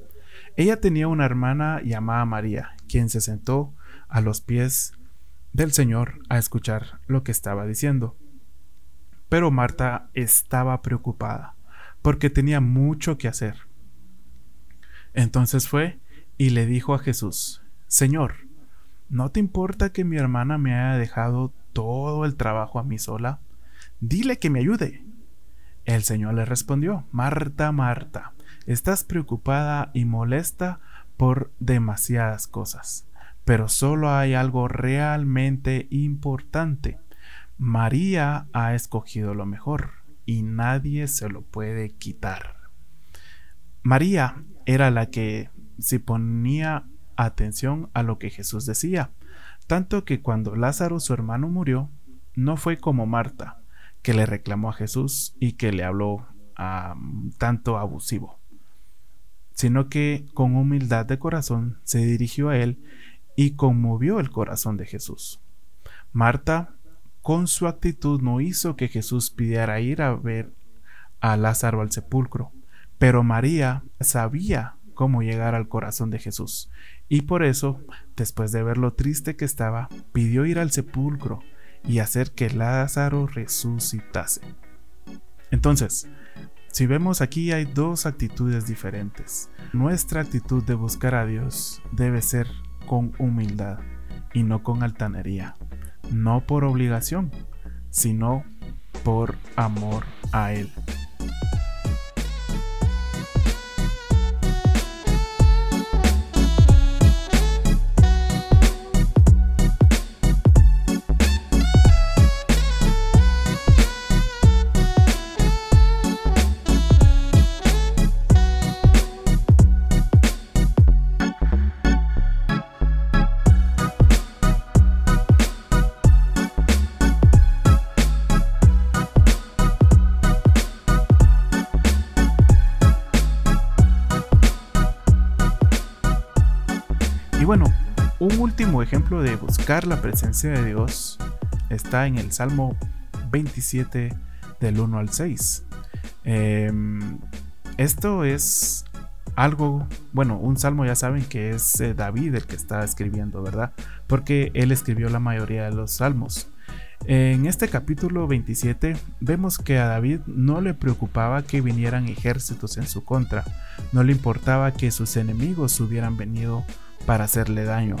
Ella 0.56 0.80
tenía 0.80 1.08
una 1.08 1.24
hermana 1.24 1.80
llamada 1.82 2.24
María, 2.24 2.70
quien 2.88 3.08
se 3.08 3.20
sentó 3.20 3.74
a 4.08 4.20
los 4.20 4.40
pies 4.40 4.94
del 5.52 5.72
Señor 5.72 6.20
a 6.28 6.38
escuchar 6.38 7.00
lo 7.06 7.22
que 7.22 7.32
estaba 7.32 7.66
diciendo. 7.66 8.16
Pero 9.28 9.50
Marta 9.50 10.08
estaba 10.14 10.80
preocupada, 10.82 11.54
porque 12.00 12.30
tenía 12.30 12.60
mucho 12.60 13.18
que 13.18 13.28
hacer. 13.28 13.56
Entonces 15.14 15.68
fue 15.68 15.98
y 16.38 16.50
le 16.50 16.66
dijo 16.66 16.94
a 16.94 16.98
Jesús, 16.98 17.62
Señor, 17.86 18.34
¿no 19.10 19.30
te 19.30 19.40
importa 19.40 19.92
que 19.92 20.04
mi 20.04 20.16
hermana 20.16 20.56
me 20.56 20.74
haya 20.74 20.98
dejado 20.98 21.52
todo 21.72 22.24
el 22.24 22.36
trabajo 22.36 22.78
a 22.78 22.84
mí 22.84 22.98
sola? 22.98 23.40
Dile 24.00 24.38
que 24.38 24.50
me 24.50 24.60
ayude. 24.60 25.04
El 25.84 26.02
Señor 26.02 26.34
le 26.34 26.44
respondió, 26.44 27.06
Marta, 27.10 27.72
Marta, 27.72 28.32
estás 28.66 29.04
preocupada 29.04 29.90
y 29.94 30.04
molesta 30.04 30.80
por 31.16 31.52
demasiadas 31.58 32.46
cosas, 32.46 33.06
Pero 33.44 33.68
solo 33.68 34.12
hay 34.14 34.34
algo 34.34 34.68
realmente 34.68 35.88
importante. 35.90 37.00
María 37.58 38.46
ha 38.52 38.74
escogido 38.74 39.34
lo 39.34 39.46
mejor 39.46 39.90
y 40.26 40.42
nadie 40.42 41.08
se 41.08 41.28
lo 41.28 41.42
puede 41.42 41.90
quitar. 41.90 42.56
María 43.82 44.44
era 44.64 44.92
la 44.92 45.06
que 45.06 45.50
se 45.80 45.98
ponía 45.98 46.84
atención 47.16 47.90
a 47.94 48.04
lo 48.04 48.18
que 48.18 48.30
Jesús 48.30 48.64
decía, 48.64 49.10
tanto 49.66 50.04
que 50.04 50.20
cuando 50.20 50.54
Lázaro 50.54 51.00
su 51.00 51.12
hermano 51.12 51.48
murió, 51.48 51.90
no 52.36 52.56
fue 52.56 52.78
como 52.78 53.06
Marta, 53.06 53.61
que 54.02 54.14
le 54.14 54.26
reclamó 54.26 54.70
a 54.70 54.74
Jesús 54.74 55.34
y 55.40 55.52
que 55.52 55.72
le 55.72 55.84
habló 55.84 56.26
tanto 57.38 57.78
abusivo, 57.78 58.38
sino 59.54 59.88
que 59.88 60.26
con 60.34 60.56
humildad 60.56 61.06
de 61.06 61.18
corazón 61.18 61.78
se 61.84 61.98
dirigió 61.98 62.50
a 62.50 62.58
él 62.58 62.82
y 63.36 63.52
conmovió 63.52 64.20
el 64.20 64.30
corazón 64.30 64.76
de 64.76 64.86
Jesús. 64.86 65.40
Marta, 66.12 66.74
con 67.22 67.46
su 67.46 67.66
actitud, 67.66 68.20
no 68.20 68.40
hizo 68.40 68.76
que 68.76 68.88
Jesús 68.88 69.30
pidiera 69.30 69.80
ir 69.80 70.02
a 70.02 70.14
ver 70.14 70.52
a 71.20 71.36
Lázaro 71.36 71.80
al 71.80 71.90
sepulcro, 71.90 72.52
pero 72.98 73.22
María 73.22 73.82
sabía 74.00 74.76
cómo 74.94 75.22
llegar 75.22 75.54
al 75.54 75.68
corazón 75.68 76.10
de 76.10 76.18
Jesús, 76.18 76.70
y 77.08 77.22
por 77.22 77.44
eso, 77.44 77.80
después 78.16 78.52
de 78.52 78.62
ver 78.62 78.78
lo 78.78 78.94
triste 78.94 79.36
que 79.36 79.44
estaba, 79.44 79.88
pidió 80.12 80.46
ir 80.46 80.58
al 80.58 80.70
sepulcro 80.70 81.40
y 81.84 81.98
hacer 81.98 82.32
que 82.32 82.50
Lázaro 82.50 83.26
resucitase. 83.26 84.40
Entonces, 85.50 86.08
si 86.72 86.86
vemos 86.86 87.20
aquí 87.20 87.52
hay 87.52 87.66
dos 87.66 88.06
actitudes 88.06 88.66
diferentes. 88.66 89.50
Nuestra 89.72 90.22
actitud 90.22 90.64
de 90.64 90.74
buscar 90.74 91.14
a 91.14 91.26
Dios 91.26 91.82
debe 91.92 92.22
ser 92.22 92.46
con 92.86 93.12
humildad 93.18 93.78
y 94.32 94.42
no 94.42 94.62
con 94.62 94.82
altanería. 94.82 95.54
No 96.10 96.46
por 96.46 96.64
obligación, 96.64 97.30
sino 97.90 98.44
por 99.04 99.36
amor 99.56 100.04
a 100.32 100.52
Él. 100.54 100.70
Último 138.42 138.82
ejemplo 138.82 139.22
de 139.22 139.36
buscar 139.36 139.86
la 139.86 140.02
presencia 140.02 140.50
de 140.50 140.64
Dios 140.64 141.16
está 141.70 142.08
en 142.08 142.18
el 142.18 142.32
Salmo 142.32 142.76
27 143.30 144.12
del 144.58 144.80
1 144.80 144.98
al 144.98 145.10
6. 145.10 145.64
Em, 146.24 147.18
esto 147.76 148.24
es 148.24 148.84
algo, 149.36 149.86
bueno, 150.12 150.38
un 150.38 150.56
salmo 150.56 150.84
ya 150.84 150.96
saben 150.96 151.24
que 151.24 151.50
es 151.50 151.80
eh, 151.80 151.94
David 151.94 152.34
el 152.34 152.46
que 152.46 152.56
está 152.56 152.82
escribiendo, 152.82 153.42
¿verdad? 153.42 153.74
Porque 154.08 154.50
él 154.54 154.72
escribió 154.72 155.08
la 155.08 155.20
mayoría 155.20 155.64
de 155.64 155.76
los 155.76 155.92
salmos. 155.92 156.48
En 157.06 157.46
este 157.46 157.68
capítulo 157.68 158.26
27 158.26 158.96
vemos 159.20 159.58
que 159.58 159.78
a 159.78 159.86
David 159.86 160.18
no 160.26 160.60
le 160.60 160.74
preocupaba 160.74 161.42
que 161.42 161.60
vinieran 161.60 162.08
ejércitos 162.08 162.76
en 162.76 162.88
su 162.88 163.04
contra, 163.04 163.44
no 163.92 164.02
le 164.02 164.10
importaba 164.10 164.72
que 164.72 164.90
sus 164.90 165.16
enemigos 165.16 165.78
hubieran 165.78 166.16
venido 166.16 166.64
para 167.06 167.24
hacerle 167.24 167.64
daño. 167.64 167.96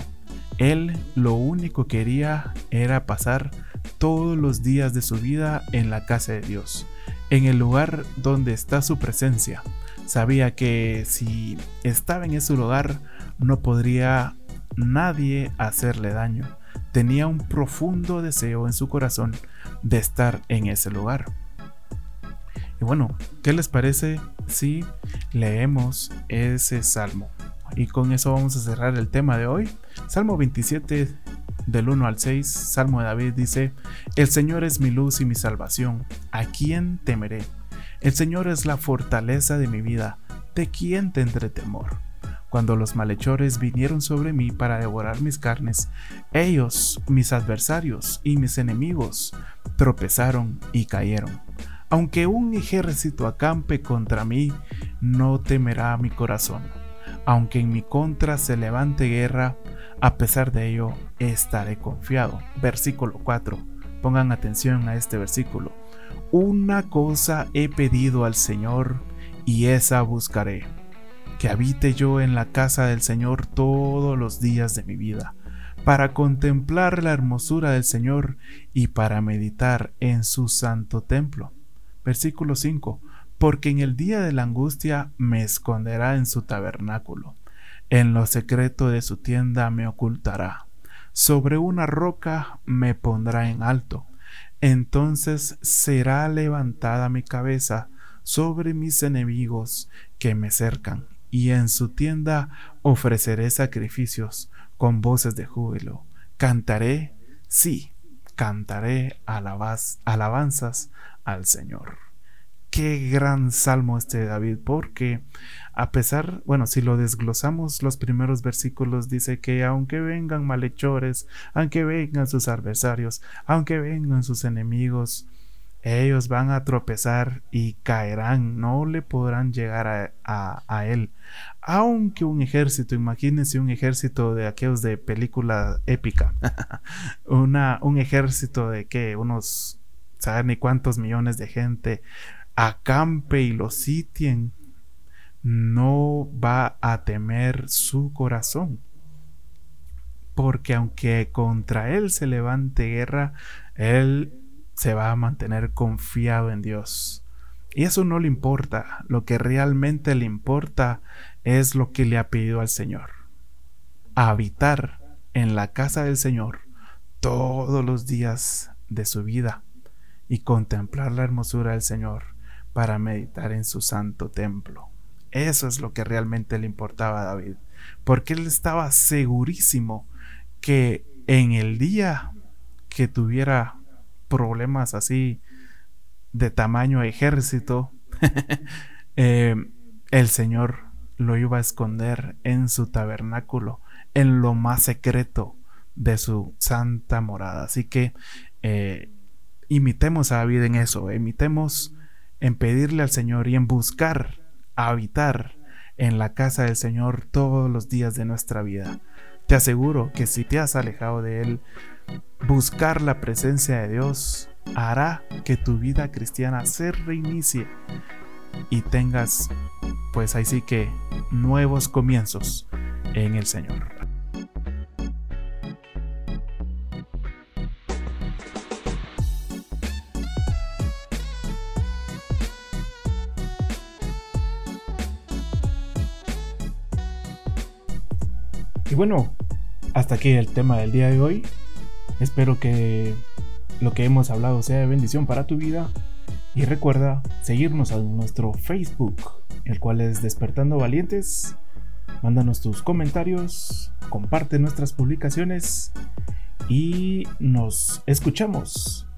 Él 0.62 0.96
lo 1.16 1.34
único 1.34 1.88
que 1.88 1.98
quería 1.98 2.54
era 2.70 3.04
pasar 3.04 3.50
todos 3.98 4.38
los 4.38 4.62
días 4.62 4.94
de 4.94 5.02
su 5.02 5.16
vida 5.16 5.64
en 5.72 5.90
la 5.90 6.06
casa 6.06 6.34
de 6.34 6.40
Dios, 6.40 6.86
en 7.30 7.46
el 7.46 7.58
lugar 7.58 8.04
donde 8.16 8.52
está 8.52 8.80
su 8.80 8.96
presencia. 8.96 9.64
Sabía 10.06 10.54
que 10.54 11.02
si 11.04 11.58
estaba 11.82 12.26
en 12.26 12.34
ese 12.34 12.54
lugar 12.54 13.00
no 13.40 13.58
podría 13.58 14.36
nadie 14.76 15.50
hacerle 15.58 16.12
daño. 16.12 16.46
Tenía 16.92 17.26
un 17.26 17.38
profundo 17.38 18.22
deseo 18.22 18.68
en 18.68 18.72
su 18.72 18.88
corazón 18.88 19.34
de 19.82 19.98
estar 19.98 20.42
en 20.46 20.68
ese 20.68 20.92
lugar. 20.92 21.24
Y 22.80 22.84
bueno, 22.84 23.16
¿qué 23.42 23.52
les 23.52 23.66
parece 23.66 24.20
si 24.46 24.84
leemos 25.32 26.12
ese 26.28 26.84
salmo? 26.84 27.30
Y 27.76 27.86
con 27.86 28.12
eso 28.12 28.32
vamos 28.32 28.56
a 28.56 28.60
cerrar 28.60 28.98
el 28.98 29.08
tema 29.08 29.38
de 29.38 29.46
hoy. 29.46 29.68
Salmo 30.06 30.36
27 30.36 31.08
del 31.66 31.88
1 31.88 32.06
al 32.06 32.18
6, 32.18 32.46
Salmo 32.46 33.00
de 33.00 33.06
David 33.06 33.32
dice, 33.34 33.72
El 34.16 34.28
Señor 34.28 34.64
es 34.64 34.80
mi 34.80 34.90
luz 34.90 35.20
y 35.20 35.24
mi 35.24 35.34
salvación, 35.34 36.04
¿a 36.32 36.44
quién 36.44 36.98
temeré? 37.02 37.42
El 38.00 38.12
Señor 38.12 38.48
es 38.48 38.66
la 38.66 38.76
fortaleza 38.76 39.58
de 39.58 39.68
mi 39.68 39.80
vida, 39.80 40.18
¿de 40.54 40.68
quién 40.68 41.12
tendré 41.12 41.50
temor? 41.50 41.98
Cuando 42.50 42.76
los 42.76 42.96
malhechores 42.96 43.58
vinieron 43.58 44.02
sobre 44.02 44.34
mí 44.34 44.50
para 44.50 44.78
devorar 44.78 45.22
mis 45.22 45.38
carnes, 45.38 45.88
ellos, 46.32 47.00
mis 47.08 47.32
adversarios 47.32 48.20
y 48.22 48.36
mis 48.36 48.58
enemigos, 48.58 49.34
tropezaron 49.76 50.60
y 50.72 50.84
cayeron. 50.84 51.40
Aunque 51.88 52.26
un 52.26 52.52
ejército 52.54 53.26
acampe 53.26 53.80
contra 53.80 54.24
mí, 54.26 54.52
no 55.00 55.40
temerá 55.40 55.96
mi 55.96 56.10
corazón 56.10 56.62
aunque 57.24 57.60
en 57.60 57.70
mi 57.70 57.82
contra 57.82 58.38
se 58.38 58.56
levante 58.56 59.08
guerra, 59.08 59.56
a 60.00 60.16
pesar 60.16 60.52
de 60.52 60.68
ello 60.68 60.92
estaré 61.18 61.76
confiado. 61.76 62.40
Versículo 62.60 63.20
4. 63.22 63.58
Pongan 64.02 64.32
atención 64.32 64.88
a 64.88 64.96
este 64.96 65.16
versículo. 65.16 65.72
Una 66.32 66.82
cosa 66.84 67.46
he 67.54 67.68
pedido 67.68 68.24
al 68.24 68.34
Señor 68.34 69.00
y 69.44 69.66
esa 69.66 70.02
buscaré, 70.02 70.64
que 71.38 71.48
habite 71.48 71.94
yo 71.94 72.20
en 72.20 72.34
la 72.34 72.46
casa 72.46 72.86
del 72.86 73.02
Señor 73.02 73.46
todos 73.46 74.18
los 74.18 74.40
días 74.40 74.74
de 74.74 74.82
mi 74.82 74.96
vida, 74.96 75.34
para 75.84 76.12
contemplar 76.14 77.02
la 77.02 77.12
hermosura 77.12 77.70
del 77.70 77.84
Señor 77.84 78.36
y 78.72 78.88
para 78.88 79.20
meditar 79.20 79.92
en 80.00 80.24
su 80.24 80.48
santo 80.48 81.02
templo. 81.02 81.52
Versículo 82.04 82.56
5 82.56 83.00
porque 83.42 83.70
en 83.70 83.80
el 83.80 83.96
día 83.96 84.20
de 84.20 84.30
la 84.30 84.44
angustia 84.44 85.10
me 85.18 85.42
esconderá 85.42 86.14
en 86.14 86.26
su 86.26 86.42
tabernáculo, 86.42 87.34
en 87.90 88.14
lo 88.14 88.24
secreto 88.26 88.88
de 88.88 89.02
su 89.02 89.16
tienda 89.16 89.68
me 89.68 89.88
ocultará, 89.88 90.68
sobre 91.12 91.58
una 91.58 91.86
roca 91.86 92.60
me 92.66 92.94
pondrá 92.94 93.50
en 93.50 93.64
alto, 93.64 94.06
entonces 94.60 95.58
será 95.60 96.28
levantada 96.28 97.08
mi 97.08 97.24
cabeza 97.24 97.88
sobre 98.22 98.74
mis 98.74 99.02
enemigos 99.02 99.90
que 100.20 100.36
me 100.36 100.52
cercan, 100.52 101.08
y 101.32 101.50
en 101.50 101.68
su 101.68 101.88
tienda 101.88 102.48
ofreceré 102.82 103.50
sacrificios 103.50 104.52
con 104.78 105.00
voces 105.00 105.34
de 105.34 105.46
júbilo. 105.46 106.04
Cantaré, 106.36 107.16
sí, 107.48 107.90
cantaré 108.36 109.20
alabanzas 109.26 110.90
al 111.24 111.44
Señor 111.44 112.11
qué 112.72 113.10
gran 113.10 113.52
salmo 113.52 113.98
este 113.98 114.24
David, 114.24 114.56
porque 114.64 115.20
a 115.74 115.92
pesar, 115.92 116.42
bueno, 116.46 116.66
si 116.66 116.80
lo 116.80 116.96
desglosamos, 116.96 117.82
los 117.82 117.98
primeros 117.98 118.40
versículos 118.42 119.10
dice 119.10 119.40
que 119.40 119.62
aunque 119.62 120.00
vengan 120.00 120.46
malhechores, 120.46 121.28
aunque 121.52 121.84
vengan 121.84 122.26
sus 122.26 122.48
adversarios, 122.48 123.20
aunque 123.44 123.78
vengan 123.78 124.22
sus 124.22 124.44
enemigos, 124.44 125.26
ellos 125.82 126.28
van 126.28 126.50
a 126.50 126.64
tropezar 126.64 127.42
y 127.50 127.74
caerán, 127.82 128.58
no 128.58 128.86
le 128.86 129.02
podrán 129.02 129.52
llegar 129.52 130.14
a, 130.24 130.86
él. 130.86 131.10
Aunque 131.60 132.24
un 132.24 132.40
ejército, 132.40 132.94
imagínense 132.94 133.60
un 133.60 133.68
ejército 133.68 134.34
de 134.34 134.46
aquellos 134.46 134.80
de 134.80 134.96
película 134.96 135.80
épica, 135.86 136.32
Una, 137.26 137.78
un 137.82 137.98
ejército 137.98 138.70
de 138.70 138.86
que 138.86 139.16
unos, 139.16 139.78
saben 140.18 140.46
ni 140.46 140.56
cuántos 140.56 140.96
millones 140.96 141.36
de 141.36 141.48
gente, 141.48 142.02
acampe 142.56 143.42
y 143.42 143.52
lo 143.52 143.70
sitien, 143.70 144.52
no 145.42 146.28
va 146.42 146.78
a 146.80 147.04
temer 147.04 147.68
su 147.68 148.12
corazón. 148.12 148.80
Porque 150.34 150.74
aunque 150.74 151.30
contra 151.32 151.90
él 151.90 152.10
se 152.10 152.26
levante 152.26 152.88
guerra, 152.88 153.34
él 153.74 154.32
se 154.74 154.94
va 154.94 155.10
a 155.10 155.16
mantener 155.16 155.72
confiado 155.72 156.50
en 156.50 156.62
Dios. 156.62 157.24
Y 157.74 157.84
eso 157.84 158.04
no 158.04 158.18
le 158.18 158.28
importa. 158.28 159.04
Lo 159.08 159.24
que 159.24 159.38
realmente 159.38 160.14
le 160.14 160.24
importa 160.24 161.00
es 161.44 161.74
lo 161.74 161.92
que 161.92 162.04
le 162.04 162.18
ha 162.18 162.28
pedido 162.28 162.60
al 162.60 162.68
Señor. 162.68 163.10
Habitar 164.14 165.00
en 165.34 165.54
la 165.54 165.72
casa 165.72 166.04
del 166.04 166.16
Señor 166.16 166.60
todos 167.20 167.84
los 167.84 168.06
días 168.06 168.70
de 168.88 169.04
su 169.06 169.24
vida 169.24 169.62
y 170.28 170.40
contemplar 170.40 171.12
la 171.12 171.24
hermosura 171.24 171.72
del 171.72 171.82
Señor 171.82 172.31
para 172.72 172.98
meditar 172.98 173.52
en 173.52 173.64
su 173.64 173.80
santo 173.80 174.30
templo. 174.30 174.88
Eso 175.30 175.66
es 175.66 175.80
lo 175.80 175.92
que 175.92 176.04
realmente 176.04 176.58
le 176.58 176.66
importaba 176.66 177.22
a 177.22 177.24
David, 177.24 177.56
porque 178.04 178.34
él 178.34 178.46
estaba 178.46 178.90
segurísimo 178.92 180.06
que 180.60 181.06
en 181.26 181.52
el 181.52 181.78
día 181.78 182.32
que 182.88 183.08
tuviera 183.08 183.76
problemas 184.28 184.94
así 184.94 185.40
de 186.32 186.50
tamaño 186.50 187.02
ejército, 187.02 187.90
eh, 189.16 189.54
el 190.10 190.28
Señor 190.28 190.92
lo 191.16 191.36
iba 191.36 191.58
a 191.58 191.60
esconder 191.60 192.36
en 192.44 192.68
su 192.68 192.88
tabernáculo, 192.88 193.80
en 194.14 194.40
lo 194.40 194.54
más 194.54 194.82
secreto 194.82 195.56
de 195.94 196.18
su 196.18 196.54
santa 196.58 197.20
morada. 197.20 197.64
Así 197.64 197.84
que 197.84 198.12
eh, 198.62 199.10
imitemos 199.68 200.32
a 200.32 200.38
David 200.38 200.64
en 200.64 200.74
eso, 200.74 201.10
imitemos 201.12 201.94
en 202.42 202.56
pedirle 202.56 203.04
al 203.04 203.10
Señor 203.10 203.46
y 203.46 203.54
en 203.54 203.68
buscar 203.68 204.40
habitar 204.74 205.52
en 205.96 206.18
la 206.18 206.34
casa 206.34 206.64
del 206.64 206.74
Señor 206.74 207.24
todos 207.30 207.70
los 207.70 207.88
días 207.88 208.16
de 208.16 208.24
nuestra 208.24 208.62
vida. 208.62 208.98
Te 209.46 209.54
aseguro 209.54 210.10
que 210.12 210.26
si 210.26 210.44
te 210.44 210.58
has 210.58 210.74
alejado 210.74 211.22
de 211.22 211.40
Él, 211.40 211.60
buscar 212.48 213.00
la 213.00 213.20
presencia 213.20 213.80
de 213.82 213.90
Dios 213.90 214.50
hará 214.74 215.22
que 215.44 215.56
tu 215.56 215.78
vida 215.78 216.10
cristiana 216.10 216.66
se 216.66 216.90
reinicie 216.90 217.68
y 218.70 218.82
tengas, 218.82 219.48
pues 220.12 220.34
ahí 220.34 220.44
sí 220.44 220.62
que, 220.62 220.90
nuevos 221.30 221.88
comienzos 221.88 222.68
en 223.14 223.36
el 223.36 223.46
Señor. 223.46 224.01
Bueno, 239.04 239.34
hasta 239.94 240.14
aquí 240.14 240.28
el 240.28 240.46
tema 240.46 240.78
del 240.78 240.92
día 240.92 241.10
de 241.10 241.20
hoy. 241.20 241.42
Espero 242.20 242.60
que 242.60 243.16
lo 243.80 243.92
que 243.94 244.04
hemos 244.04 244.30
hablado 244.30 244.62
sea 244.62 244.78
de 244.78 244.86
bendición 244.86 245.26
para 245.26 245.44
tu 245.44 245.56
vida. 245.56 245.90
Y 246.54 246.66
recuerda 246.66 247.20
seguirnos 247.42 247.90
en 247.90 248.16
nuestro 248.16 248.52
Facebook, 248.52 249.20
el 249.64 249.80
cual 249.80 250.00
es 250.02 250.22
Despertando 250.22 250.76
Valientes. 250.78 251.56
Mándanos 252.22 252.60
tus 252.60 252.80
comentarios, 252.80 253.90
comparte 254.08 254.60
nuestras 254.60 254.92
publicaciones 254.92 255.90
y 256.68 257.24
nos 257.40 258.04
escuchamos 258.06 259.08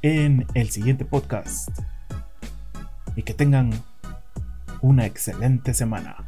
en 0.00 0.46
el 0.54 0.70
siguiente 0.70 1.04
podcast. 1.04 1.68
Y 3.16 3.22
que 3.22 3.34
tengan 3.34 3.70
una 4.80 5.04
excelente 5.04 5.74
semana. 5.74 6.24